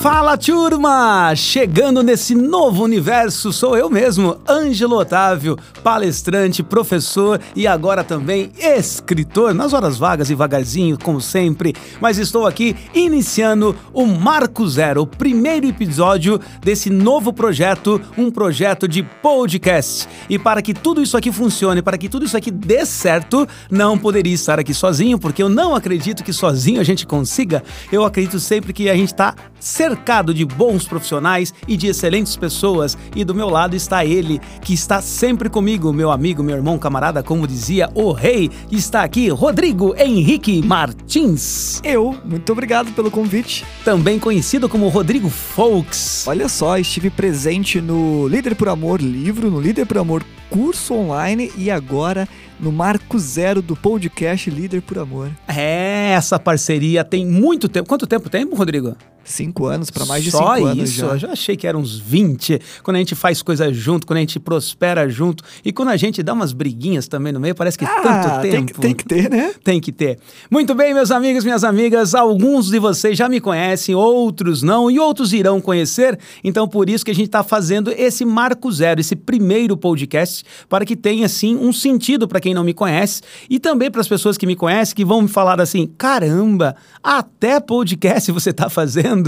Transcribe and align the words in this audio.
Fala 0.00 0.34
turma! 0.38 1.36
Chegando 1.36 2.02
nesse 2.02 2.34
novo 2.34 2.84
universo, 2.84 3.52
sou 3.52 3.76
eu 3.76 3.90
mesmo, 3.90 4.38
Ângelo 4.48 4.96
Otávio, 4.96 5.58
palestrante, 5.84 6.62
professor 6.62 7.38
e 7.54 7.66
agora 7.66 8.02
também 8.02 8.50
escritor, 8.58 9.52
nas 9.52 9.74
horas 9.74 9.98
vagas 9.98 10.30
e 10.30 10.34
vagarzinho, 10.34 10.96
como 10.98 11.20
sempre. 11.20 11.74
Mas 12.00 12.16
estou 12.16 12.46
aqui 12.46 12.74
iniciando 12.94 13.76
o 13.92 14.06
Marco 14.06 14.66
Zero, 14.66 15.02
o 15.02 15.06
primeiro 15.06 15.66
episódio 15.66 16.40
desse 16.62 16.88
novo 16.88 17.30
projeto, 17.30 18.00
um 18.16 18.30
projeto 18.30 18.88
de 18.88 19.02
podcast. 19.02 20.08
E 20.30 20.38
para 20.38 20.62
que 20.62 20.72
tudo 20.72 21.02
isso 21.02 21.14
aqui 21.14 21.30
funcione, 21.30 21.82
para 21.82 21.98
que 21.98 22.08
tudo 22.08 22.24
isso 22.24 22.38
aqui 22.38 22.50
dê 22.50 22.86
certo, 22.86 23.46
não 23.70 23.98
poderia 23.98 24.32
estar 24.32 24.58
aqui 24.58 24.72
sozinho, 24.72 25.18
porque 25.18 25.42
eu 25.42 25.50
não 25.50 25.74
acredito 25.74 26.24
que 26.24 26.32
sozinho 26.32 26.80
a 26.80 26.84
gente 26.84 27.06
consiga. 27.06 27.62
Eu 27.92 28.02
acredito 28.02 28.40
sempre 28.40 28.72
que 28.72 28.88
a 28.88 28.94
gente 28.94 29.12
está 29.12 29.34
cercado 29.90 30.32
de 30.32 30.44
bons 30.44 30.86
profissionais 30.86 31.52
e 31.66 31.76
de 31.76 31.88
excelentes 31.88 32.36
pessoas, 32.36 32.96
e 33.14 33.24
do 33.24 33.34
meu 33.34 33.48
lado 33.50 33.74
está 33.74 34.04
ele, 34.04 34.40
que 34.62 34.72
está 34.72 35.02
sempre 35.02 35.48
comigo, 35.48 35.92
meu 35.92 36.12
amigo, 36.12 36.42
meu 36.42 36.54
irmão, 36.54 36.78
camarada, 36.78 37.22
como 37.22 37.46
dizia 37.46 37.90
o 37.94 38.12
rei, 38.12 38.48
está 38.70 39.02
aqui 39.02 39.28
Rodrigo 39.28 39.94
Henrique 39.98 40.62
Martins. 40.64 41.80
Eu, 41.82 42.16
muito 42.24 42.52
obrigado 42.52 42.92
pelo 42.92 43.10
convite. 43.10 43.66
Também 43.84 44.18
conhecido 44.18 44.68
como 44.68 44.88
Rodrigo 44.88 45.28
Folks. 45.28 46.24
Olha 46.28 46.48
só, 46.48 46.78
estive 46.78 47.10
presente 47.10 47.80
no 47.80 48.28
Líder 48.28 48.54
por 48.54 48.68
Amor 48.68 49.00
livro, 49.00 49.50
no 49.50 49.60
Líder 49.60 49.86
por 49.86 49.98
Amor 49.98 50.24
curso 50.48 50.94
online 50.94 51.52
e 51.56 51.70
agora 51.70 52.28
no 52.58 52.72
marco 52.72 53.18
zero 53.18 53.62
do 53.62 53.76
podcast 53.76 54.50
Líder 54.50 54.82
por 54.82 54.98
Amor. 54.98 55.30
É, 55.48 56.12
essa 56.12 56.38
parceria 56.38 57.04
tem 57.04 57.24
muito 57.24 57.68
tempo. 57.68 57.88
Quanto 57.88 58.06
tempo 58.06 58.28
tem, 58.28 58.44
Rodrigo? 58.44 58.96
Cinco 59.30 59.66
anos, 59.66 59.90
para 59.90 60.04
mais 60.04 60.24
de 60.24 60.30
Só 60.30 60.54
cinco 60.56 60.66
anos 60.66 60.90
isso, 60.90 61.00
já. 61.00 61.06
eu 61.06 61.18
já 61.18 61.32
achei 61.32 61.56
que 61.56 61.66
eram 61.66 61.80
uns 61.80 61.98
20. 61.98 62.60
Quando 62.82 62.96
a 62.96 62.98
gente 62.98 63.14
faz 63.14 63.42
coisa 63.42 63.72
junto, 63.72 64.06
quando 64.06 64.16
a 64.16 64.20
gente 64.20 64.40
prospera 64.40 65.08
junto 65.08 65.44
e 65.64 65.72
quando 65.72 65.90
a 65.90 65.96
gente 65.96 66.22
dá 66.22 66.32
umas 66.32 66.52
briguinhas 66.52 67.06
também 67.06 67.32
no 67.32 67.38
meio, 67.38 67.54
parece 67.54 67.78
que 67.78 67.84
Ah, 67.84 68.00
tanto 68.02 68.42
tem, 68.42 68.50
tempo. 68.50 68.74
que- 68.74 68.80
tem 68.80 68.94
que 68.94 69.04
ter, 69.04 69.30
né? 69.30 69.54
Tem 69.62 69.80
que 69.80 69.92
ter. 69.92 70.18
Muito 70.50 70.74
bem, 70.74 70.92
meus 70.92 71.10
amigos, 71.10 71.44
minhas 71.44 71.62
amigas, 71.62 72.14
alguns 72.14 72.68
de 72.70 72.78
vocês 72.78 73.16
já 73.16 73.28
me 73.28 73.40
conhecem, 73.40 73.94
outros 73.94 74.62
não, 74.62 74.90
e 74.90 74.98
outros 74.98 75.32
irão 75.32 75.60
conhecer. 75.60 76.18
Então, 76.42 76.66
por 76.66 76.88
isso 76.90 77.04
que 77.04 77.10
a 77.10 77.14
gente 77.14 77.26
está 77.26 77.44
fazendo 77.44 77.92
esse 77.96 78.24
Marco 78.24 78.70
Zero, 78.72 79.00
esse 79.00 79.14
primeiro 79.14 79.76
podcast, 79.76 80.42
para 80.68 80.84
que 80.84 80.96
tenha, 80.96 81.26
assim, 81.26 81.56
um 81.56 81.72
sentido 81.72 82.26
para 82.26 82.40
quem 82.40 82.52
não 82.54 82.64
me 82.64 82.74
conhece 82.74 83.22
e 83.48 83.58
também 83.60 83.90
para 83.90 84.00
as 84.00 84.08
pessoas 84.08 84.36
que 84.36 84.46
me 84.46 84.56
conhecem, 84.56 84.94
que 84.94 85.04
vão 85.04 85.22
me 85.22 85.28
falar 85.28 85.60
assim: 85.60 85.86
caramba, 85.98 86.74
até 87.02 87.60
podcast 87.60 88.32
você 88.32 88.50
está 88.50 88.68
fazendo? 88.70 89.19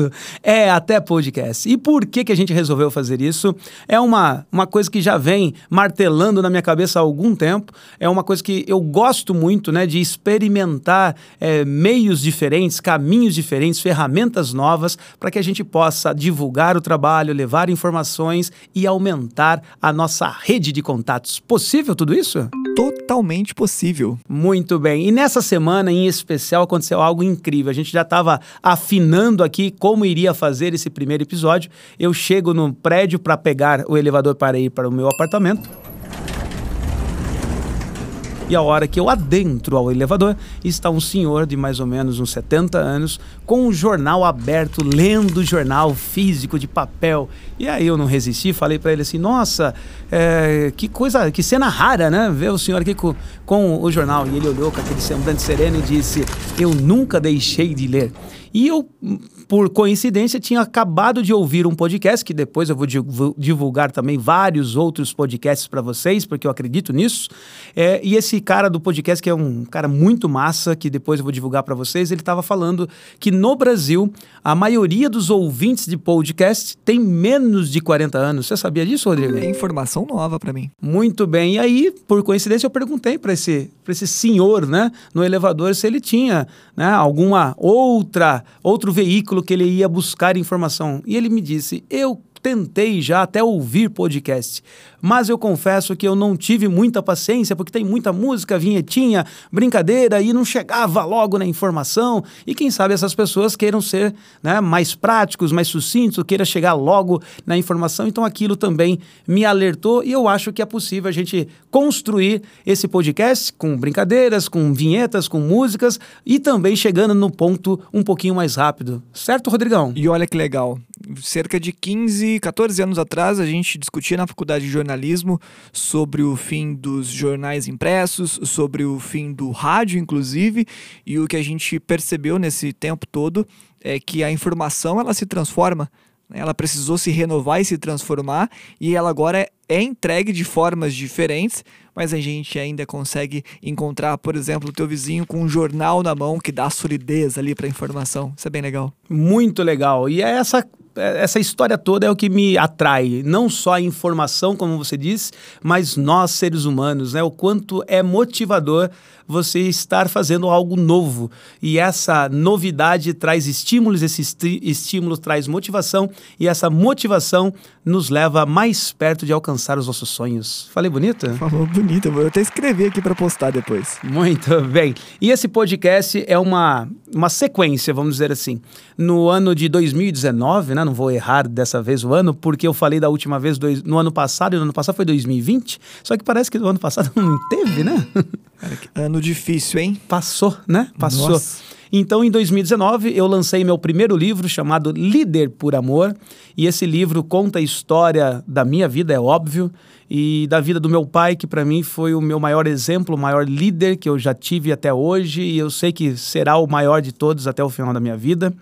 É, 0.42 0.70
até 0.70 1.00
podcast. 1.00 1.68
E 1.68 1.76
por 1.76 2.06
que, 2.06 2.24
que 2.24 2.32
a 2.32 2.36
gente 2.36 2.52
resolveu 2.52 2.90
fazer 2.90 3.20
isso? 3.20 3.54
É 3.88 3.98
uma, 3.98 4.46
uma 4.50 4.66
coisa 4.66 4.90
que 4.90 5.00
já 5.00 5.18
vem 5.18 5.54
martelando 5.68 6.42
na 6.42 6.48
minha 6.48 6.62
cabeça 6.62 6.98
há 6.98 7.02
algum 7.02 7.34
tempo. 7.34 7.72
É 7.98 8.08
uma 8.08 8.22
coisa 8.22 8.42
que 8.42 8.64
eu 8.66 8.80
gosto 8.80 9.34
muito, 9.34 9.70
né, 9.72 9.86
de 9.86 10.00
experimentar 10.00 11.16
é, 11.40 11.64
meios 11.64 12.20
diferentes, 12.20 12.80
caminhos 12.80 13.34
diferentes, 13.34 13.80
ferramentas 13.80 14.52
novas, 14.52 14.96
para 15.18 15.30
que 15.30 15.38
a 15.38 15.42
gente 15.42 15.64
possa 15.64 16.12
divulgar 16.12 16.76
o 16.76 16.80
trabalho, 16.80 17.34
levar 17.34 17.68
informações 17.68 18.52
e 18.74 18.86
aumentar 18.86 19.62
a 19.80 19.92
nossa 19.92 20.28
rede 20.28 20.72
de 20.72 20.82
contatos. 20.82 21.41
Possível 21.41 21.94
tudo 21.94 22.14
isso? 22.14 22.48
Totalmente 22.75 23.54
possível. 23.54 24.19
Muito 24.28 24.78
bem. 24.78 25.08
E 25.08 25.12
nessa 25.12 25.42
semana 25.42 25.92
em 25.92 26.06
especial 26.06 26.62
aconteceu 26.62 27.00
algo 27.00 27.22
incrível. 27.22 27.70
A 27.70 27.75
gente 27.75 27.92
já 27.92 28.02
estava 28.02 28.41
afinando 28.62 29.44
aqui 29.44 29.70
como 29.78 30.05
iria 30.05 30.34
fazer 30.34 30.75
esse 30.75 30.91
primeiro 30.91 31.22
episódio. 31.22 31.71
Eu 31.99 32.12
chego 32.12 32.53
no 32.53 32.72
prédio 32.72 33.19
para 33.19 33.37
pegar 33.37 33.84
o 33.88 33.97
elevador 33.97 34.34
para 34.34 34.59
ir 34.59 34.71
para 34.71 34.88
o 34.88 34.93
meu 34.93 35.09
apartamento. 35.09 35.69
E 38.53 38.55
a 38.55 38.61
hora 38.61 38.87
que 38.87 39.00
eu 39.00 39.09
adentro 39.09 39.78
ao 39.78 39.91
elevador, 39.91 40.37
está 40.62 40.91
um 40.91 41.00
senhor 41.00 41.47
de 41.47 41.56
mais 41.56 41.81
ou 41.81 41.87
menos 41.87 42.21
uns 42.21 42.32
70 42.32 42.77
anos, 42.77 43.19
com 43.47 43.66
um 43.66 43.72
jornal 43.72 44.22
aberto, 44.27 44.84
lendo 44.84 45.38
o 45.38 45.43
jornal 45.43 45.94
físico 45.94 46.59
de 46.59 46.69
papel. 46.69 47.31
E 47.59 47.66
aí 47.66 47.87
eu 47.87 47.97
não 47.97 48.05
resisti, 48.05 48.53
falei 48.53 48.78
para 48.78 48.93
ele 48.93 49.00
assim: 49.00 49.16
Nossa, 49.16 49.75
é, 50.11 50.71
que 50.77 50.87
coisa, 50.87 51.31
que 51.31 51.43
cena 51.43 51.66
rara, 51.71 52.11
né? 52.11 52.31
Ver 52.31 52.50
o 52.50 52.59
senhor 52.59 52.82
aqui 52.82 52.94
com, 52.94 53.15
com 53.47 53.82
o 53.82 53.91
jornal. 53.91 54.27
E 54.27 54.37
ele 54.37 54.49
olhou 54.49 54.71
com 54.71 54.82
aquele 54.82 55.00
semblante 55.00 55.41
sereno 55.41 55.78
e 55.78 55.82
disse: 55.82 56.22
Eu 56.59 56.75
nunca 56.75 57.19
deixei 57.19 57.72
de 57.72 57.87
ler. 57.87 58.12
E 58.54 58.66
eu, 58.68 58.88
por 59.48 59.70
coincidência, 59.70 60.38
tinha 60.38 60.60
acabado 60.60 61.22
de 61.22 61.32
ouvir 61.32 61.66
um 61.66 61.74
podcast, 61.74 62.24
que 62.24 62.34
depois 62.34 62.68
eu 62.68 62.76
vou 62.76 62.86
divu- 62.86 63.34
divulgar 63.38 63.90
também 63.90 64.18
vários 64.18 64.76
outros 64.76 65.12
podcasts 65.12 65.66
para 65.66 65.80
vocês, 65.80 66.24
porque 66.26 66.46
eu 66.46 66.50
acredito 66.50 66.92
nisso. 66.92 67.28
É, 67.74 68.00
e 68.02 68.14
esse 68.14 68.40
cara 68.40 68.68
do 68.68 68.80
podcast, 68.80 69.22
que 69.22 69.30
é 69.30 69.34
um 69.34 69.64
cara 69.64 69.88
muito 69.88 70.28
massa, 70.28 70.76
que 70.76 70.90
depois 70.90 71.20
eu 71.20 71.24
vou 71.24 71.32
divulgar 71.32 71.62
para 71.62 71.74
vocês, 71.74 72.10
ele 72.10 72.20
estava 72.20 72.42
falando 72.42 72.88
que 73.18 73.30
no 73.30 73.56
Brasil, 73.56 74.12
a 74.44 74.54
maioria 74.54 75.08
dos 75.08 75.30
ouvintes 75.30 75.86
de 75.86 75.96
podcast 75.96 76.76
tem 76.84 76.98
menos 76.98 77.70
de 77.70 77.80
40 77.80 78.19
anos. 78.19 78.46
Você 78.46 78.56
sabia 78.56 78.84
disso, 78.84 79.08
Rodrigo? 79.08 79.36
É 79.38 79.48
informação 79.48 80.04
nova 80.06 80.38
pra 80.38 80.52
mim. 80.52 80.70
Muito 80.80 81.26
bem. 81.26 81.54
E 81.54 81.58
aí, 81.58 81.94
por 82.06 82.22
coincidência, 82.22 82.66
eu 82.66 82.70
perguntei 82.70 83.19
para 83.19 83.32
esse, 83.32 83.70
pra 83.84 83.92
esse 83.92 84.06
senhor, 84.06 84.66
né, 84.66 84.90
no 85.14 85.24
elevador, 85.24 85.74
se 85.74 85.86
ele 85.86 86.00
tinha 86.00 86.46
né, 86.76 86.86
alguma 86.86 87.54
outra, 87.56 88.41
outro 88.62 88.92
veículo 88.92 89.42
que 89.42 89.53
ele 89.53 89.64
ia 89.64 89.88
buscar 89.88 90.36
informação. 90.36 91.03
E 91.06 91.16
ele 91.16 91.28
me 91.28 91.41
disse: 91.41 91.84
Eu 91.91 92.20
tentei 92.42 93.00
já 93.00 93.22
até 93.22 93.42
ouvir 93.42 93.88
podcast, 93.88 94.62
mas 95.00 95.28
eu 95.28 95.38
confesso 95.38 95.97
que 95.97 96.06
eu 96.06 96.14
não 96.14 96.36
tive 96.36 96.69
muita 96.69 97.03
paciência, 97.03 97.54
porque 97.54 97.72
tem 97.72 97.84
muita 97.84 98.12
música, 98.12 98.58
vinhetinha, 98.58 99.25
brincadeira, 99.50 100.20
e 100.20 100.32
não 100.32 100.44
chegava 100.44 101.04
logo 101.04 101.38
na 101.38 101.47
informação. 101.47 102.22
E 102.47 102.54
quem 102.54 102.70
sabe 102.70 102.94
essas 102.94 103.14
pessoas 103.14 103.56
queiram 103.56 103.81
ser 103.81 104.14
né, 104.42 104.60
mais 104.60 104.94
práticos, 104.94 105.52
mais 105.52 105.69
sucintos, 105.69 106.22
queiram 106.25 106.44
chegar 106.44 106.75
logo 106.75 107.22
na 107.47 107.56
informação. 107.56 108.06
Então 108.06 108.25
aquilo 108.25 108.56
também 108.56 108.98
me 109.26 109.44
alertou 109.44 110.04
e 110.04 110.12
eu 110.12 110.28
acho 110.28 110.52
que 110.52 110.62
é 110.62 110.66
possível 110.66 111.08
a 111.08 111.12
gente 111.12 111.48
construir 111.70 112.42
esse 112.66 112.86
podcast 112.86 113.52
com 113.52 113.76
brincadeiras, 113.76 114.48
com 114.48 114.72
vinhetas, 114.72 115.28
com 115.28 115.41
músicas 115.41 115.98
e 116.25 116.38
também 116.38 116.76
chegando 116.76 117.14
no 117.14 117.31
ponto 117.31 117.81
um 117.92 118.02
pouquinho 118.02 118.34
mais 118.34 118.56
rápido. 118.56 119.02
Certo, 119.12 119.50
Rodrigão? 119.50 119.92
E 119.97 120.08
olha 120.08 120.26
que 120.26 120.36
legal. 120.36 120.78
Cerca 121.22 121.58
de 121.58 121.72
15, 121.72 122.40
14 122.40 122.82
anos 122.82 122.98
atrás, 122.98 123.40
a 123.40 123.46
gente 123.46 123.78
discutia 123.78 124.16
na 124.16 124.26
faculdade 124.26 124.64
de 124.64 124.70
jornalismo 124.70 125.40
sobre 125.72 126.22
o 126.22 126.36
fim 126.36 126.74
dos 126.74 127.08
jornais 127.08 127.68
impressos, 127.68 128.40
sobre 128.44 128.84
o 128.84 128.98
fim 128.98 129.32
do 129.32 129.50
rádio, 129.50 129.98
inclusive, 129.98 130.66
e 131.06 131.18
o 131.18 131.26
que 131.26 131.36
a 131.36 131.42
gente 131.42 131.80
percebeu 131.80 132.38
nesse 132.38 132.72
tempo 132.72 133.06
todo 133.06 133.46
é 133.80 133.98
que 133.98 134.22
a 134.22 134.30
informação 134.30 135.00
ela 135.00 135.14
se 135.14 135.26
transforma. 135.26 135.90
né? 136.28 136.38
Ela 136.40 136.54
precisou 136.54 136.96
se 136.96 137.10
renovar 137.10 137.60
e 137.60 137.64
se 137.64 137.76
transformar, 137.78 138.48
e 138.80 138.94
ela 138.94 139.10
agora 139.10 139.48
é 139.69 139.82
entregue 139.82 140.32
de 140.32 140.44
formas 140.44 140.94
diferentes, 140.94 141.64
mas 141.94 142.12
a 142.14 142.20
gente 142.20 142.58
ainda 142.58 142.86
consegue 142.86 143.42
encontrar, 143.62 144.16
por 144.19 144.36
exemplo, 144.36 144.70
o 144.70 144.72
teu 144.72 144.86
vizinho 144.86 145.26
com 145.26 145.42
um 145.42 145.48
jornal 145.48 146.02
na 146.02 146.14
mão 146.14 146.38
que 146.38 146.52
dá 146.52 146.70
solidez 146.70 147.36
ali 147.36 147.54
para 147.54 147.66
a 147.66 147.69
informação. 147.70 148.32
Isso 148.36 148.48
é 148.48 148.50
bem 148.50 148.62
legal. 148.62 148.93
Muito 149.08 149.62
legal. 149.62 150.08
E 150.08 150.22
é 150.22 150.31
essa, 150.31 150.66
essa 150.97 151.41
história 151.41 151.79
toda 151.79 152.06
é 152.06 152.11
o 152.11 152.17
que 152.17 152.29
me 152.29 152.56
atrai. 152.59 153.23
Não 153.25 153.49
só 153.49 153.75
a 153.75 153.81
informação, 153.81 154.56
como 154.56 154.77
você 154.77 154.97
disse, 154.97 155.33
mas 155.62 155.97
nós, 155.97 156.33
seres 156.33 156.65
humanos, 156.65 157.15
né? 157.15 157.23
O 157.23 157.31
quanto 157.31 157.83
é 157.87 158.03
motivador 158.03 158.91
você 159.27 159.61
estar 159.61 160.09
fazendo 160.09 160.49
algo 160.49 160.77
novo. 160.77 161.31
E 161.61 161.79
essa 161.79 162.29
novidade 162.29 163.15
traz 163.15 163.47
estímulos, 163.47 164.03
esse 164.03 164.23
estímulo 164.62 165.17
traz 165.17 165.47
motivação, 165.49 166.11
e 166.39 166.47
essa 166.47 166.69
motivação 166.69 167.53
nos 167.85 168.11
leva 168.11 168.47
mais 168.47 168.93
perto 168.93 169.27
de 169.27 169.33
alcançar 169.33 169.79
os 169.79 169.87
nossos 169.87 170.09
sonhos. 170.09 170.69
Falei 170.73 170.91
bonito? 170.91 171.29
Falou 171.35 171.67
bonito, 171.67 172.06
eu 172.06 172.12
vou 172.12 172.27
até 172.27 172.41
escrever 172.41 172.89
aqui 172.89 173.00
para 173.00 173.15
postar 173.15 173.50
depois. 173.50 173.99
Muito 174.05 174.61
bem. 174.62 174.94
E 175.21 175.31
esse 175.31 175.49
podcast 175.49 176.23
é 176.29 176.39
uma, 176.39 176.89
uma 177.15 177.29
sequência, 177.29 177.93
vamos 177.93 178.15
dizer 178.15 178.31
assim. 178.31 178.61
No 178.97 179.29
ano 179.29 179.55
de 179.55 179.69
2019, 179.69 180.75
né, 180.75 180.81
né? 180.82 180.84
Não 180.84 180.94
vou 180.94 181.11
errar 181.11 181.49
dessa 181.49 181.82
vez 181.82 182.05
o 182.05 182.12
ano, 182.12 182.34
porque 182.34 182.67
eu 182.67 182.75
falei 182.75 183.00
da 183.00 183.08
última 183.08 183.38
vez 183.38 183.58
dois, 183.58 183.82
no 183.82 183.99
ano 183.99 184.12
passado, 184.12 184.55
e 184.55 184.56
no 184.56 184.64
ano 184.64 184.73
passado 184.73 184.96
foi 184.96 185.05
2020, 185.05 185.79
só 186.02 186.17
que 186.17 186.25
parece 186.25 186.50
que 186.50 186.58
no 186.58 186.69
ano 186.69 186.79
passado 186.79 187.11
não 187.17 187.38
teve, 187.49 187.84
né? 187.84 188.06
Cara, 188.58 188.76
que 188.76 188.88
ano 188.94 189.20
difícil, 189.20 189.81
hein? 189.81 190.00
Passou, 190.08 190.56
né? 190.67 190.90
Passou. 190.99 191.31
Nossa. 191.31 191.73
Então, 191.94 192.25
em 192.25 192.31
2019, 192.31 193.14
eu 193.14 193.26
lancei 193.26 193.62
meu 193.64 193.76
primeiro 193.76 194.17
livro 194.17 194.49
chamado 194.49 194.93
Líder 194.93 195.50
por 195.50 195.75
Amor. 195.75 196.17
E 196.56 196.67
esse 196.67 196.87
livro 196.87 197.23
conta 197.23 197.58
a 197.58 197.62
história 197.62 198.43
da 198.49 198.64
minha 198.64 198.88
vida, 198.88 199.12
é 199.12 199.20
óbvio, 199.20 199.70
e 200.08 200.46
da 200.49 200.58
vida 200.58 200.81
do 200.81 200.88
meu 200.88 201.05
pai, 201.05 201.37
que 201.37 201.46
para 201.46 201.67
mim 201.67 201.82
foi 201.82 202.14
o 202.14 202.20
meu 202.20 202.40
maior 202.40 202.67
exemplo, 202.67 203.14
o 203.14 203.19
maior 203.19 203.46
líder 203.46 203.96
que 203.96 204.08
eu 204.08 204.19
já 204.19 204.32
tive 204.32 204.73
até 204.73 204.93
hoje. 204.93 205.43
E 205.43 205.58
eu 205.58 205.70
sei 205.70 205.93
que 205.93 206.17
será 206.17 206.56
o 206.56 206.67
maior 206.67 207.02
de 207.02 207.12
todos 207.12 207.46
até 207.46 207.62
o 207.62 207.69
final 207.69 207.93
da 207.93 208.00
minha 208.00 208.17
vida. 208.17 208.55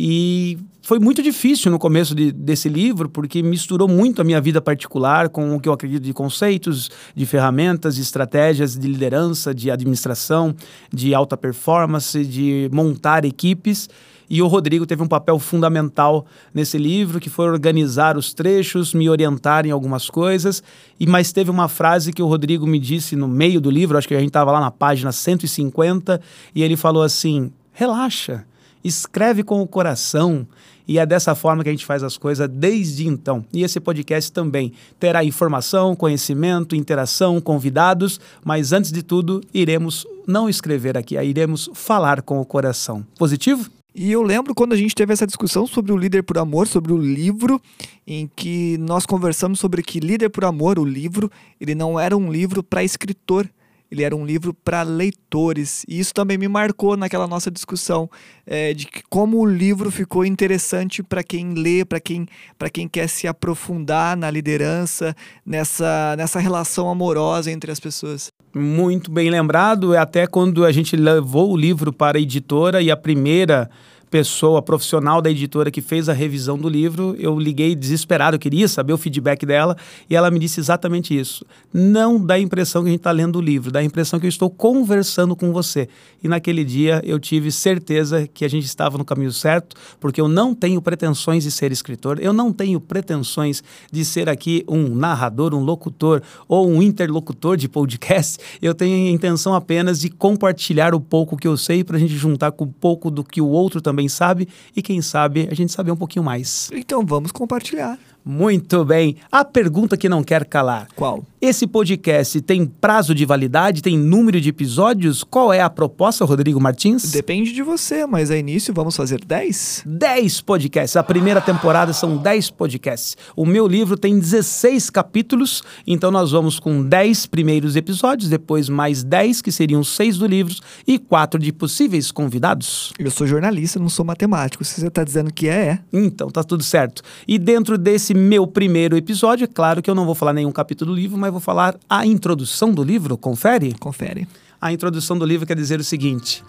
E 0.00 0.56
foi 0.80 1.00
muito 1.00 1.20
difícil 1.20 1.72
no 1.72 1.78
começo 1.78 2.14
de, 2.14 2.30
desse 2.30 2.68
livro, 2.68 3.08
porque 3.08 3.42
misturou 3.42 3.88
muito 3.88 4.22
a 4.22 4.24
minha 4.24 4.40
vida 4.40 4.60
particular 4.60 5.28
com 5.28 5.56
o 5.56 5.60
que 5.60 5.68
eu 5.68 5.72
acredito 5.72 6.04
de 6.04 6.12
conceitos, 6.12 6.88
de 7.16 7.26
ferramentas, 7.26 7.96
de 7.96 8.02
estratégias 8.02 8.78
de 8.78 8.86
liderança, 8.86 9.52
de 9.52 9.72
administração, 9.72 10.54
de 10.92 11.12
alta 11.16 11.36
performance, 11.36 12.24
de 12.24 12.70
montar 12.72 13.24
equipes. 13.24 13.90
E 14.30 14.40
o 14.40 14.46
Rodrigo 14.46 14.86
teve 14.86 15.02
um 15.02 15.08
papel 15.08 15.36
fundamental 15.40 16.24
nesse 16.54 16.78
livro, 16.78 17.18
que 17.18 17.28
foi 17.28 17.48
organizar 17.48 18.16
os 18.16 18.32
trechos, 18.32 18.94
me 18.94 19.10
orientar 19.10 19.66
em 19.66 19.72
algumas 19.72 20.08
coisas. 20.08 20.62
E 21.00 21.08
mas 21.08 21.32
teve 21.32 21.50
uma 21.50 21.66
frase 21.66 22.12
que 22.12 22.22
o 22.22 22.28
Rodrigo 22.28 22.68
me 22.68 22.78
disse 22.78 23.16
no 23.16 23.26
meio 23.26 23.60
do 23.60 23.68
livro, 23.68 23.98
acho 23.98 24.06
que 24.06 24.14
a 24.14 24.20
gente 24.20 24.28
estava 24.28 24.52
lá 24.52 24.60
na 24.60 24.70
página 24.70 25.10
150, 25.10 26.20
e 26.54 26.62
ele 26.62 26.76
falou 26.76 27.02
assim: 27.02 27.50
relaxa 27.72 28.46
escreve 28.82 29.42
com 29.42 29.60
o 29.60 29.66
coração. 29.66 30.46
E 30.86 30.98
é 30.98 31.04
dessa 31.04 31.34
forma 31.34 31.62
que 31.62 31.68
a 31.68 31.72
gente 31.72 31.84
faz 31.84 32.02
as 32.02 32.16
coisas 32.16 32.48
desde 32.48 33.06
então. 33.06 33.44
E 33.52 33.62
esse 33.62 33.78
podcast 33.78 34.32
também 34.32 34.72
terá 34.98 35.22
informação, 35.22 35.94
conhecimento, 35.94 36.74
interação, 36.74 37.40
convidados, 37.40 38.18
mas 38.42 38.72
antes 38.72 38.90
de 38.90 39.02
tudo, 39.02 39.42
iremos 39.52 40.06
não 40.26 40.48
escrever 40.48 40.96
aqui, 40.96 41.16
iremos 41.16 41.68
falar 41.74 42.22
com 42.22 42.40
o 42.40 42.44
coração. 42.44 43.04
Positivo? 43.18 43.70
E 43.94 44.12
eu 44.12 44.22
lembro 44.22 44.54
quando 44.54 44.74
a 44.74 44.76
gente 44.76 44.94
teve 44.94 45.12
essa 45.12 45.26
discussão 45.26 45.66
sobre 45.66 45.92
o 45.92 45.96
Líder 45.96 46.22
por 46.22 46.38
Amor, 46.38 46.68
sobre 46.68 46.92
o 46.92 46.96
livro, 46.96 47.60
em 48.06 48.30
que 48.36 48.78
nós 48.78 49.04
conversamos 49.04 49.58
sobre 49.58 49.82
que 49.82 49.98
Líder 49.98 50.30
por 50.30 50.44
Amor, 50.44 50.78
o 50.78 50.84
livro, 50.84 51.30
ele 51.60 51.74
não 51.74 51.98
era 51.98 52.16
um 52.16 52.30
livro 52.30 52.62
para 52.62 52.84
escritor, 52.84 53.48
ele 53.90 54.02
era 54.02 54.14
um 54.14 54.24
livro 54.24 54.52
para 54.52 54.82
leitores. 54.82 55.84
E 55.88 55.98
isso 55.98 56.12
também 56.12 56.36
me 56.36 56.48
marcou 56.48 56.96
naquela 56.96 57.26
nossa 57.26 57.50
discussão 57.50 58.08
é, 58.46 58.74
de 58.74 58.88
como 59.08 59.38
o 59.38 59.46
livro 59.46 59.90
ficou 59.90 60.24
interessante 60.24 61.02
para 61.02 61.22
quem 61.22 61.54
lê, 61.54 61.84
para 61.84 62.00
quem, 62.00 62.26
quem 62.72 62.88
quer 62.88 63.08
se 63.08 63.26
aprofundar 63.26 64.16
na 64.16 64.30
liderança, 64.30 65.14
nessa, 65.44 66.14
nessa 66.16 66.38
relação 66.38 66.88
amorosa 66.88 67.50
entre 67.50 67.70
as 67.70 67.80
pessoas. 67.80 68.28
Muito 68.54 69.10
bem 69.10 69.30
lembrado, 69.30 69.94
é 69.94 69.98
até 69.98 70.26
quando 70.26 70.64
a 70.64 70.72
gente 70.72 70.96
levou 70.96 71.52
o 71.52 71.56
livro 71.56 71.92
para 71.92 72.18
a 72.18 72.20
editora 72.20 72.80
e 72.80 72.90
a 72.90 72.96
primeira 72.96 73.70
pessoa 74.10 74.62
profissional 74.62 75.20
da 75.20 75.30
editora 75.30 75.70
que 75.70 75.80
fez 75.80 76.08
a 76.08 76.12
revisão 76.12 76.58
do 76.58 76.68
livro, 76.68 77.14
eu 77.18 77.38
liguei 77.38 77.74
desesperado, 77.74 78.36
eu 78.36 78.40
queria 78.40 78.68
saber 78.68 78.92
o 78.92 78.98
feedback 78.98 79.44
dela 79.44 79.76
e 80.08 80.16
ela 80.16 80.30
me 80.30 80.38
disse 80.38 80.60
exatamente 80.60 81.18
isso. 81.18 81.44
Não 81.72 82.18
dá 82.18 82.34
a 82.34 82.40
impressão 82.40 82.82
que 82.82 82.88
a 82.88 82.90
gente 82.90 83.00
está 83.00 83.10
lendo 83.10 83.36
o 83.36 83.42
livro, 83.42 83.70
dá 83.70 83.80
a 83.80 83.84
impressão 83.84 84.18
que 84.18 84.26
eu 84.26 84.30
estou 84.30 84.50
conversando 84.50 85.36
com 85.36 85.52
você. 85.52 85.88
E 86.22 86.28
naquele 86.28 86.64
dia 86.64 87.02
eu 87.04 87.18
tive 87.18 87.52
certeza 87.52 88.26
que 88.26 88.44
a 88.44 88.48
gente 88.48 88.64
estava 88.64 88.98
no 88.98 89.04
caminho 89.04 89.32
certo, 89.32 89.76
porque 90.00 90.20
eu 90.20 90.28
não 90.28 90.54
tenho 90.54 90.80
pretensões 90.80 91.44
de 91.44 91.50
ser 91.50 91.70
escritor, 91.70 92.18
eu 92.20 92.32
não 92.32 92.52
tenho 92.52 92.80
pretensões 92.80 93.62
de 93.90 94.04
ser 94.04 94.28
aqui 94.28 94.64
um 94.68 94.94
narrador, 94.94 95.54
um 95.54 95.62
locutor 95.62 96.22
ou 96.48 96.68
um 96.68 96.82
interlocutor 96.82 97.56
de 97.56 97.68
podcast. 97.68 98.38
Eu 98.60 98.74
tenho 98.74 99.08
a 99.08 99.10
intenção 99.10 99.54
apenas 99.54 100.00
de 100.00 100.10
compartilhar 100.10 100.94
o 100.94 101.00
pouco 101.00 101.36
que 101.36 101.46
eu 101.46 101.56
sei 101.56 101.84
para 101.84 101.96
a 101.96 102.00
gente 102.00 102.16
juntar 102.16 102.52
com 102.52 102.64
o 102.64 102.68
pouco 102.68 103.10
do 103.10 103.22
que 103.22 103.40
o 103.40 103.46
outro 103.46 103.80
também 103.80 103.97
também 103.98 104.08
sabe 104.08 104.48
e 104.76 104.80
quem 104.80 105.02
sabe 105.02 105.48
a 105.50 105.54
gente 105.54 105.72
saber 105.72 105.90
um 105.90 105.96
pouquinho 105.96 106.24
mais. 106.24 106.70
Então 106.72 107.04
vamos 107.04 107.32
compartilhar. 107.32 107.98
Muito 108.24 108.84
bem. 108.84 109.16
A 109.32 109.44
pergunta 109.44 109.96
que 109.96 110.08
não 110.08 110.22
quer 110.22 110.44
calar. 110.44 110.86
Qual? 110.94 111.24
Esse 111.40 111.68
podcast 111.68 112.40
tem 112.40 112.66
prazo 112.66 113.14
de 113.14 113.24
validade, 113.24 113.80
tem 113.80 113.96
número 113.96 114.40
de 114.40 114.48
episódios? 114.48 115.22
Qual 115.22 115.52
é 115.52 115.60
a 115.60 115.70
proposta, 115.70 116.24
Rodrigo 116.24 116.60
Martins? 116.60 117.12
Depende 117.12 117.52
de 117.52 117.62
você, 117.62 118.04
mas 118.06 118.28
a 118.28 118.36
início 118.36 118.74
vamos 118.74 118.96
fazer 118.96 119.24
10? 119.24 119.84
10 119.86 120.40
podcasts. 120.40 120.96
A 120.96 121.02
primeira 121.04 121.40
temporada 121.40 121.92
são 121.92 122.16
10 122.16 122.50
podcasts. 122.50 123.16
O 123.36 123.46
meu 123.46 123.68
livro 123.68 123.96
tem 123.96 124.18
16 124.18 124.90
capítulos, 124.90 125.62
então 125.86 126.10
nós 126.10 126.32
vamos 126.32 126.58
com 126.58 126.82
10 126.82 127.26
primeiros 127.26 127.76
episódios, 127.76 128.28
depois 128.28 128.68
mais 128.68 129.04
10, 129.04 129.40
que 129.40 129.52
seriam 129.52 129.84
6 129.84 130.18
do 130.18 130.26
livro, 130.26 130.56
e 130.88 130.98
4 130.98 131.38
de 131.38 131.52
possíveis 131.52 132.10
convidados. 132.10 132.92
Eu 132.98 133.12
sou 133.12 133.28
jornalista, 133.28 133.78
não 133.78 133.88
sou 133.88 134.04
matemático. 134.04 134.64
Se 134.64 134.80
você 134.80 134.88
está 134.88 135.04
dizendo 135.04 135.32
que 135.32 135.48
é, 135.48 135.68
é. 135.68 135.78
Então 135.92 136.30
tá 136.30 136.42
tudo 136.42 136.64
certo. 136.64 137.00
E 137.28 137.38
dentro 137.38 137.78
desse 137.78 138.12
meu 138.12 138.44
primeiro 138.44 138.96
episódio, 138.96 139.44
é 139.44 139.48
claro 139.48 139.80
que 139.80 139.88
eu 139.88 139.94
não 139.94 140.04
vou 140.04 140.16
falar 140.16 140.32
nenhum 140.32 140.50
capítulo 140.50 140.90
do 140.90 140.96
livro, 140.96 141.16
mas 141.16 141.27
vou 141.32 141.40
falar 141.40 141.76
a 141.88 142.06
introdução 142.06 142.72
do 142.72 142.82
livro. 142.82 143.16
Confere? 143.16 143.74
Confere. 143.74 144.26
A 144.60 144.72
introdução 144.72 145.16
do 145.16 145.24
livro 145.24 145.46
quer 145.46 145.56
dizer 145.56 145.80
o 145.80 145.84
seguinte: 145.84 146.44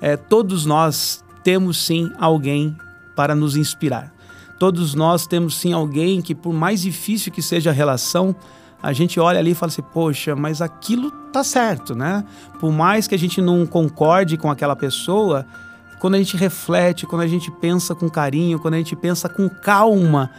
é, 0.00 0.16
todos 0.16 0.64
nós 0.64 1.24
temos 1.44 1.84
sim 1.84 2.10
alguém 2.18 2.76
para 3.14 3.34
nos 3.34 3.56
inspirar. 3.56 4.14
Todos 4.58 4.94
nós 4.94 5.26
temos 5.26 5.56
sim 5.56 5.72
alguém 5.72 6.20
que, 6.20 6.34
por 6.34 6.52
mais 6.52 6.82
difícil 6.82 7.32
que 7.32 7.40
seja 7.40 7.70
a 7.70 7.72
relação, 7.72 8.36
a 8.82 8.92
gente 8.92 9.18
olha 9.20 9.38
ali 9.38 9.52
e 9.52 9.54
fala 9.54 9.70
assim: 9.70 9.82
poxa, 9.82 10.34
mas 10.34 10.62
aquilo 10.62 11.10
tá 11.32 11.44
certo, 11.44 11.94
né? 11.94 12.24
Por 12.58 12.72
mais 12.72 13.06
que 13.06 13.14
a 13.14 13.18
gente 13.18 13.40
não 13.40 13.66
concorde 13.66 14.36
com 14.36 14.50
aquela 14.50 14.74
pessoa, 14.74 15.46
quando 15.98 16.14
a 16.14 16.18
gente 16.18 16.36
reflete, 16.36 17.06
quando 17.06 17.22
a 17.22 17.26
gente 17.26 17.50
pensa 17.50 17.94
com 17.94 18.08
carinho, 18.08 18.58
quando 18.58 18.74
a 18.74 18.78
gente 18.78 18.96
pensa 18.96 19.28
com 19.28 19.48
calma, 19.48 20.30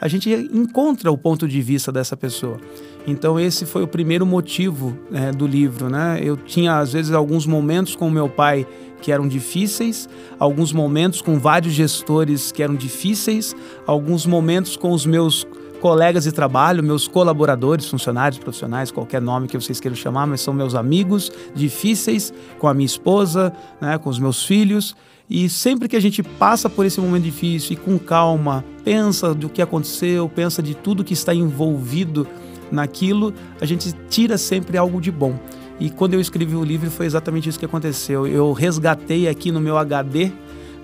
a 0.00 0.08
gente 0.08 0.30
encontra 0.52 1.12
o 1.12 1.18
ponto 1.18 1.46
de 1.46 1.60
vista 1.60 1.92
dessa 1.92 2.16
pessoa. 2.16 2.58
Então 3.06 3.38
esse 3.38 3.66
foi 3.66 3.82
o 3.82 3.88
primeiro 3.88 4.24
motivo 4.24 4.96
é, 5.12 5.30
do 5.30 5.46
livro, 5.46 5.88
né? 5.88 6.20
Eu 6.22 6.36
tinha 6.36 6.78
às 6.78 6.92
vezes 6.92 7.12
alguns 7.12 7.46
momentos 7.46 7.94
com 7.94 8.10
meu 8.10 8.28
pai 8.28 8.66
que 9.00 9.10
eram 9.10 9.26
difíceis, 9.26 10.08
alguns 10.38 10.72
momentos 10.72 11.22
com 11.22 11.38
vários 11.38 11.72
gestores 11.72 12.52
que 12.52 12.62
eram 12.62 12.74
difíceis, 12.74 13.56
alguns 13.86 14.26
momentos 14.26 14.76
com 14.76 14.92
os 14.92 15.06
meus 15.06 15.46
colegas 15.80 16.24
de 16.24 16.32
trabalho, 16.32 16.82
meus 16.82 17.08
colaboradores, 17.08 17.86
funcionários, 17.88 18.38
profissionais, 18.38 18.90
qualquer 18.90 19.20
nome 19.20 19.48
que 19.48 19.56
vocês 19.56 19.80
queiram 19.80 19.96
chamar, 19.96 20.26
mas 20.26 20.42
são 20.42 20.52
meus 20.52 20.74
amigos 20.74 21.32
difíceis, 21.54 22.32
com 22.58 22.68
a 22.68 22.74
minha 22.74 22.86
esposa, 22.86 23.52
né, 23.80 23.98
com 23.98 24.10
os 24.10 24.18
meus 24.18 24.44
filhos. 24.44 24.94
E 25.28 25.48
sempre 25.48 25.88
que 25.88 25.96
a 25.96 26.00
gente 26.00 26.22
passa 26.22 26.68
por 26.68 26.84
esse 26.84 27.00
momento 27.00 27.22
difícil 27.22 27.72
e 27.72 27.76
com 27.76 27.98
calma, 27.98 28.64
pensa 28.84 29.34
do 29.34 29.48
que 29.48 29.62
aconteceu, 29.62 30.28
pensa 30.28 30.62
de 30.62 30.74
tudo 30.74 31.02
que 31.02 31.14
está 31.14 31.34
envolvido 31.34 32.26
naquilo, 32.70 33.32
a 33.60 33.64
gente 33.64 33.92
tira 34.08 34.36
sempre 34.36 34.76
algo 34.76 35.00
de 35.00 35.10
bom. 35.10 35.38
E 35.78 35.88
quando 35.88 36.14
eu 36.14 36.20
escrevi 36.20 36.54
o 36.54 36.62
livro 36.62 36.90
foi 36.90 37.06
exatamente 37.06 37.48
isso 37.48 37.58
que 37.58 37.64
aconteceu. 37.64 38.26
Eu 38.26 38.52
resgatei 38.52 39.28
aqui 39.28 39.50
no 39.50 39.60
meu 39.60 39.78
HD 39.78 40.30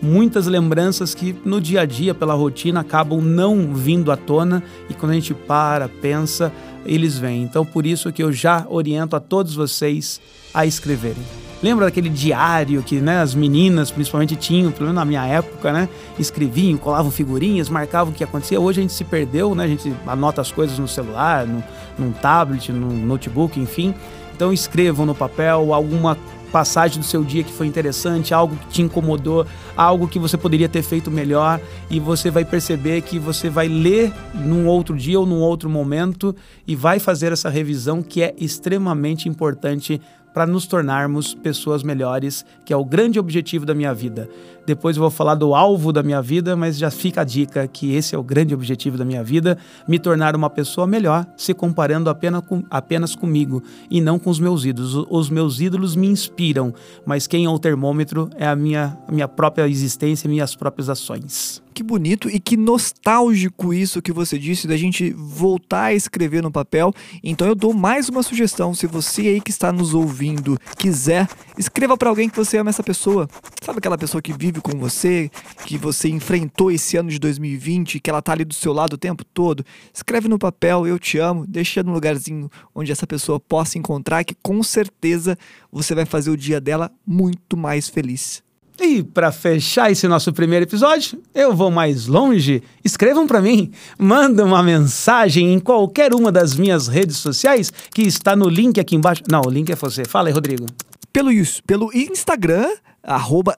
muitas 0.00 0.46
lembranças 0.46 1.14
que 1.14 1.34
no 1.44 1.60
dia 1.60 1.82
a 1.82 1.86
dia, 1.86 2.14
pela 2.14 2.34
rotina, 2.34 2.80
acabam 2.80 3.20
não 3.20 3.74
vindo 3.74 4.12
à 4.12 4.16
tona 4.16 4.62
e 4.88 4.94
quando 4.94 5.12
a 5.12 5.14
gente 5.14 5.34
para, 5.34 5.88
pensa, 5.88 6.52
eles 6.84 7.18
vêm. 7.18 7.42
Então 7.42 7.64
por 7.64 7.86
isso 7.86 8.12
que 8.12 8.22
eu 8.22 8.32
já 8.32 8.66
oriento 8.68 9.16
a 9.16 9.20
todos 9.20 9.54
vocês 9.54 10.20
a 10.52 10.64
escreverem. 10.64 11.22
Lembra 11.62 11.86
daquele 11.86 12.10
diário 12.10 12.82
que 12.82 13.00
né, 13.00 13.20
as 13.20 13.34
meninas 13.34 13.90
principalmente 13.90 14.36
tinham, 14.36 14.70
pelo 14.70 14.84
menos 14.84 14.96
na 14.96 15.04
minha 15.04 15.24
época, 15.24 15.72
né? 15.72 15.88
Escreviam, 16.18 16.76
colavam 16.76 17.10
figurinhas, 17.10 17.70
marcavam 17.70 18.12
o 18.12 18.16
que 18.16 18.22
acontecia. 18.22 18.60
Hoje 18.60 18.80
a 18.80 18.82
gente 18.82 18.92
se 18.92 19.04
perdeu, 19.04 19.54
né? 19.54 19.64
A 19.64 19.68
gente 19.68 19.92
anota 20.06 20.42
as 20.42 20.52
coisas 20.52 20.78
no 20.78 20.86
celular, 20.86 21.46
no, 21.46 21.64
num 21.98 22.12
tablet, 22.12 22.70
no 22.70 22.92
notebook, 22.92 23.58
enfim. 23.58 23.94
Então 24.34 24.52
escrevam 24.52 25.06
no 25.06 25.14
papel 25.14 25.72
alguma 25.72 26.18
passagem 26.56 26.98
do 26.98 27.04
seu 27.04 27.22
dia 27.22 27.44
que 27.44 27.52
foi 27.52 27.66
interessante, 27.66 28.32
algo 28.32 28.56
que 28.56 28.68
te 28.68 28.80
incomodou, 28.80 29.46
algo 29.76 30.08
que 30.08 30.18
você 30.18 30.38
poderia 30.38 30.70
ter 30.70 30.80
feito 30.80 31.10
melhor 31.10 31.60
e 31.90 32.00
você 32.00 32.30
vai 32.30 32.46
perceber 32.46 33.02
que 33.02 33.18
você 33.18 33.50
vai 33.50 33.68
ler 33.68 34.10
num 34.34 34.66
outro 34.66 34.96
dia 34.96 35.20
ou 35.20 35.26
num 35.26 35.40
outro 35.40 35.68
momento 35.68 36.34
e 36.66 36.74
vai 36.74 36.98
fazer 36.98 37.30
essa 37.30 37.50
revisão 37.50 38.02
que 38.02 38.22
é 38.22 38.34
extremamente 38.38 39.28
importante 39.28 40.00
para 40.36 40.46
nos 40.46 40.66
tornarmos 40.66 41.32
pessoas 41.32 41.82
melhores, 41.82 42.44
que 42.62 42.70
é 42.70 42.76
o 42.76 42.84
grande 42.84 43.18
objetivo 43.18 43.64
da 43.64 43.74
minha 43.74 43.94
vida. 43.94 44.28
Depois 44.66 44.94
eu 44.94 45.00
vou 45.00 45.10
falar 45.10 45.34
do 45.34 45.54
alvo 45.54 45.94
da 45.94 46.02
minha 46.02 46.20
vida, 46.20 46.54
mas 46.54 46.76
já 46.76 46.90
fica 46.90 47.22
a 47.22 47.24
dica 47.24 47.66
que 47.66 47.94
esse 47.94 48.14
é 48.14 48.18
o 48.18 48.22
grande 48.22 48.52
objetivo 48.52 48.98
da 48.98 49.04
minha 49.06 49.24
vida: 49.24 49.56
me 49.88 49.98
tornar 49.98 50.36
uma 50.36 50.50
pessoa 50.50 50.86
melhor, 50.86 51.26
se 51.38 51.54
comparando 51.54 52.10
apenas, 52.10 52.42
com, 52.44 52.62
apenas 52.68 53.14
comigo 53.14 53.62
e 53.90 53.98
não 53.98 54.18
com 54.18 54.28
os 54.28 54.38
meus 54.38 54.66
ídolos. 54.66 55.06
Os 55.08 55.30
meus 55.30 55.58
ídolos 55.58 55.96
me 55.96 56.06
inspiram, 56.06 56.74
mas 57.06 57.26
quem 57.26 57.46
é 57.46 57.48
o 57.48 57.58
termômetro 57.58 58.28
é 58.36 58.46
a 58.46 58.54
minha, 58.54 58.94
a 59.08 59.12
minha 59.12 59.28
própria 59.28 59.66
existência 59.66 60.28
minhas 60.28 60.54
próprias 60.54 60.90
ações. 60.90 61.65
Que 61.76 61.82
bonito 61.82 62.30
e 62.30 62.40
que 62.40 62.56
nostálgico 62.56 63.74
isso 63.74 64.00
que 64.00 64.10
você 64.10 64.38
disse, 64.38 64.66
da 64.66 64.78
gente 64.78 65.10
voltar 65.10 65.84
a 65.84 65.94
escrever 65.94 66.42
no 66.42 66.50
papel. 66.50 66.90
Então 67.22 67.46
eu 67.46 67.54
dou 67.54 67.74
mais 67.74 68.08
uma 68.08 68.22
sugestão. 68.22 68.74
Se 68.74 68.86
você 68.86 69.28
aí 69.28 69.42
que 69.42 69.50
está 69.50 69.70
nos 69.70 69.92
ouvindo 69.92 70.58
quiser, 70.78 71.28
escreva 71.58 71.94
para 71.94 72.08
alguém 72.08 72.30
que 72.30 72.36
você 72.36 72.56
ama 72.56 72.70
essa 72.70 72.82
pessoa. 72.82 73.28
Sabe 73.62 73.76
aquela 73.76 73.98
pessoa 73.98 74.22
que 74.22 74.32
vive 74.32 74.62
com 74.62 74.78
você, 74.78 75.30
que 75.66 75.76
você 75.76 76.08
enfrentou 76.08 76.70
esse 76.70 76.96
ano 76.96 77.10
de 77.10 77.18
2020, 77.18 78.00
que 78.00 78.08
ela 78.08 78.22
tá 78.22 78.32
ali 78.32 78.46
do 78.46 78.54
seu 78.54 78.72
lado 78.72 78.94
o 78.94 78.98
tempo 78.98 79.22
todo? 79.22 79.62
Escreve 79.92 80.28
no 80.28 80.38
papel, 80.38 80.86
eu 80.86 80.98
te 80.98 81.18
amo, 81.18 81.46
deixa 81.46 81.82
no 81.82 81.92
lugarzinho 81.92 82.50
onde 82.74 82.90
essa 82.90 83.06
pessoa 83.06 83.38
possa 83.38 83.76
encontrar, 83.76 84.24
que 84.24 84.34
com 84.42 84.62
certeza 84.62 85.36
você 85.70 85.94
vai 85.94 86.06
fazer 86.06 86.30
o 86.30 86.38
dia 86.38 86.58
dela 86.58 86.90
muito 87.06 87.54
mais 87.54 87.86
feliz. 87.86 88.45
E 88.80 89.02
para 89.02 89.32
fechar 89.32 89.90
esse 89.90 90.06
nosso 90.06 90.32
primeiro 90.32 90.66
episódio, 90.66 91.20
eu 91.34 91.56
vou 91.56 91.70
mais 91.70 92.06
longe. 92.06 92.62
Escrevam 92.84 93.26
para 93.26 93.40
mim, 93.40 93.72
manda 93.98 94.44
uma 94.44 94.62
mensagem 94.62 95.54
em 95.54 95.58
qualquer 95.58 96.14
uma 96.14 96.30
das 96.30 96.54
minhas 96.54 96.86
redes 96.86 97.16
sociais 97.16 97.72
que 97.90 98.02
está 98.02 98.36
no 98.36 98.48
link 98.48 98.78
aqui 98.78 98.94
embaixo. 98.94 99.22
Não, 99.30 99.40
o 99.46 99.50
link 99.50 99.70
é 99.70 99.74
você. 99.74 100.04
Fala 100.04 100.28
aí, 100.28 100.34
Rodrigo. 100.34 100.66
Pelo, 101.10 101.30
pelo 101.66 101.90
Instagram, 101.94 102.68
arroba 103.02 103.56